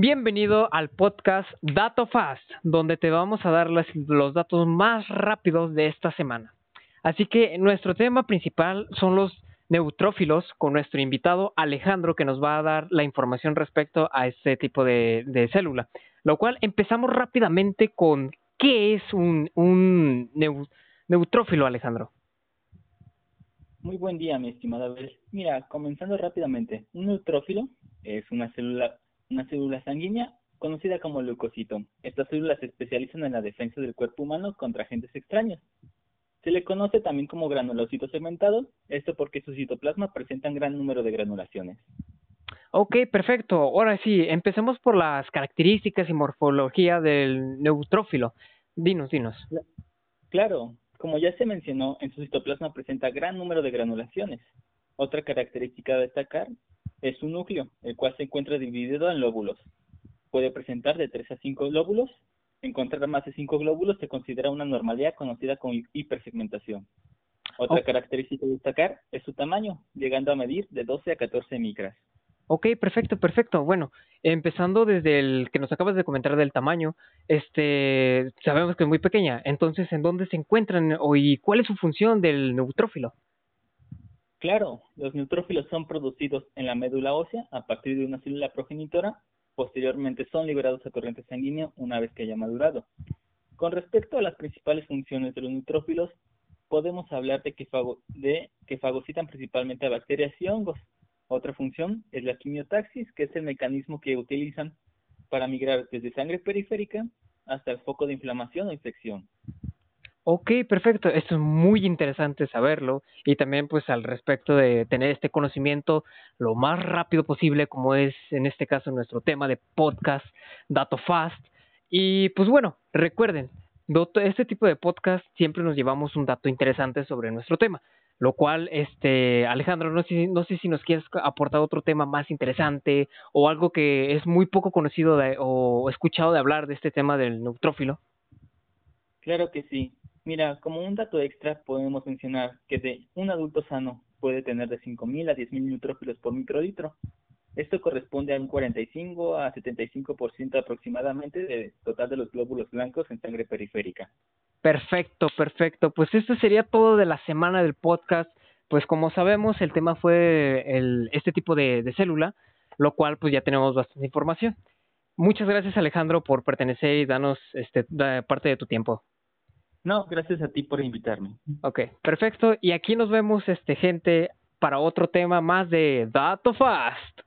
[0.00, 5.88] Bienvenido al podcast Dato Fast, donde te vamos a dar los datos más rápidos de
[5.88, 6.54] esta semana.
[7.02, 9.36] Así que nuestro tema principal son los
[9.68, 14.56] neutrófilos con nuestro invitado Alejandro que nos va a dar la información respecto a este
[14.56, 15.88] tipo de, célula.
[16.22, 19.50] Lo cual empezamos rápidamente con ¿qué es un,
[21.08, 22.12] neutrófilo, Alejandro?
[23.80, 25.18] Muy buen día, mi estimada Abel.
[25.32, 27.66] Mira, comenzando rápidamente, un neutrófilo
[28.04, 28.96] es una célula,
[29.38, 31.82] una célula sanguínea conocida como leucocito.
[32.02, 35.60] Estas células se especializan en la defensa del cuerpo humano contra agentes extraños.
[36.42, 41.04] Se le conoce también como granulocito segmentado, esto porque su citoplasma presenta un gran número
[41.04, 41.78] de granulaciones.
[42.72, 43.56] Ok, perfecto.
[43.56, 48.34] Ahora sí, empecemos por las características y morfología del neutrófilo.
[48.74, 49.36] Dinos, dinos.
[50.30, 54.40] Claro, como ya se mencionó, en su citoplasma presenta gran número de granulaciones.
[54.96, 56.48] Otra característica a destacar
[57.02, 59.58] es su núcleo, el cual se encuentra dividido en lóbulos.
[60.30, 62.10] Puede presentar de 3 a 5 lóbulos
[62.62, 66.86] encontrar más de cinco glóbulos se considera una normalidad conocida como hipersegmentación.
[67.56, 71.96] Otra característica a destacar es su tamaño, llegando a medir de 12 a 14 micras.
[72.46, 73.64] Ok, perfecto, perfecto.
[73.64, 73.90] Bueno,
[74.22, 76.94] empezando desde el que nos acabas de comentar del tamaño,
[77.26, 79.42] este, sabemos que es muy pequeña.
[79.44, 83.12] Entonces, ¿en dónde se encuentran o y cuál es su función del neutrófilo?
[84.38, 89.22] Claro, los neutrófilos son producidos en la médula ósea a partir de una célula progenitora
[89.58, 92.86] posteriormente son liberados a corriente sanguínea una vez que haya madurado.
[93.56, 96.12] Con respecto a las principales funciones de los neutrófilos,
[96.68, 97.66] podemos hablar de que,
[98.06, 100.78] de que fagocitan principalmente a bacterias y hongos.
[101.26, 104.76] Otra función es la quimiotaxis, que es el mecanismo que utilizan
[105.28, 107.04] para migrar desde sangre periférica
[107.44, 109.28] hasta el foco de inflamación o infección.
[110.30, 111.08] Ok, perfecto.
[111.08, 116.04] Esto es muy interesante saberlo y también pues al respecto de tener este conocimiento
[116.36, 120.26] lo más rápido posible como es en este caso nuestro tema de podcast,
[120.68, 121.42] Dato Fast.
[121.88, 123.48] Y pues bueno, recuerden,
[124.22, 127.80] este tipo de podcast siempre nos llevamos un dato interesante sobre nuestro tema.
[128.18, 132.30] Lo cual, este, Alejandro, no sé, no sé si nos quieres aportar otro tema más
[132.30, 137.16] interesante o algo que es muy poco conocido o escuchado de hablar de este tema
[137.16, 137.98] del neutrófilo.
[139.28, 139.92] Claro que sí.
[140.28, 144.78] Mira, como un dato extra podemos mencionar que de un adulto sano puede tener de
[144.78, 146.96] 5.000 a 10.000 neutrófilos por microlitro.
[147.56, 153.18] Esto corresponde a un 45 a 75% aproximadamente del total de los glóbulos blancos en
[153.22, 154.10] sangre periférica.
[154.60, 155.92] Perfecto, perfecto.
[155.92, 158.30] Pues esto sería todo de la semana del podcast.
[158.68, 162.34] Pues como sabemos, el tema fue el, este tipo de, de célula,
[162.76, 164.56] lo cual pues ya tenemos bastante información.
[165.16, 167.84] Muchas gracias Alejandro por pertenecer y darnos este,
[168.28, 169.04] parte de tu tiempo.
[169.88, 171.38] No, gracias a ti por invitarme.
[171.62, 172.54] Ok, perfecto.
[172.60, 174.28] Y aquí nos vemos, este, gente,
[174.58, 177.20] para otro tema más de Dato Fast.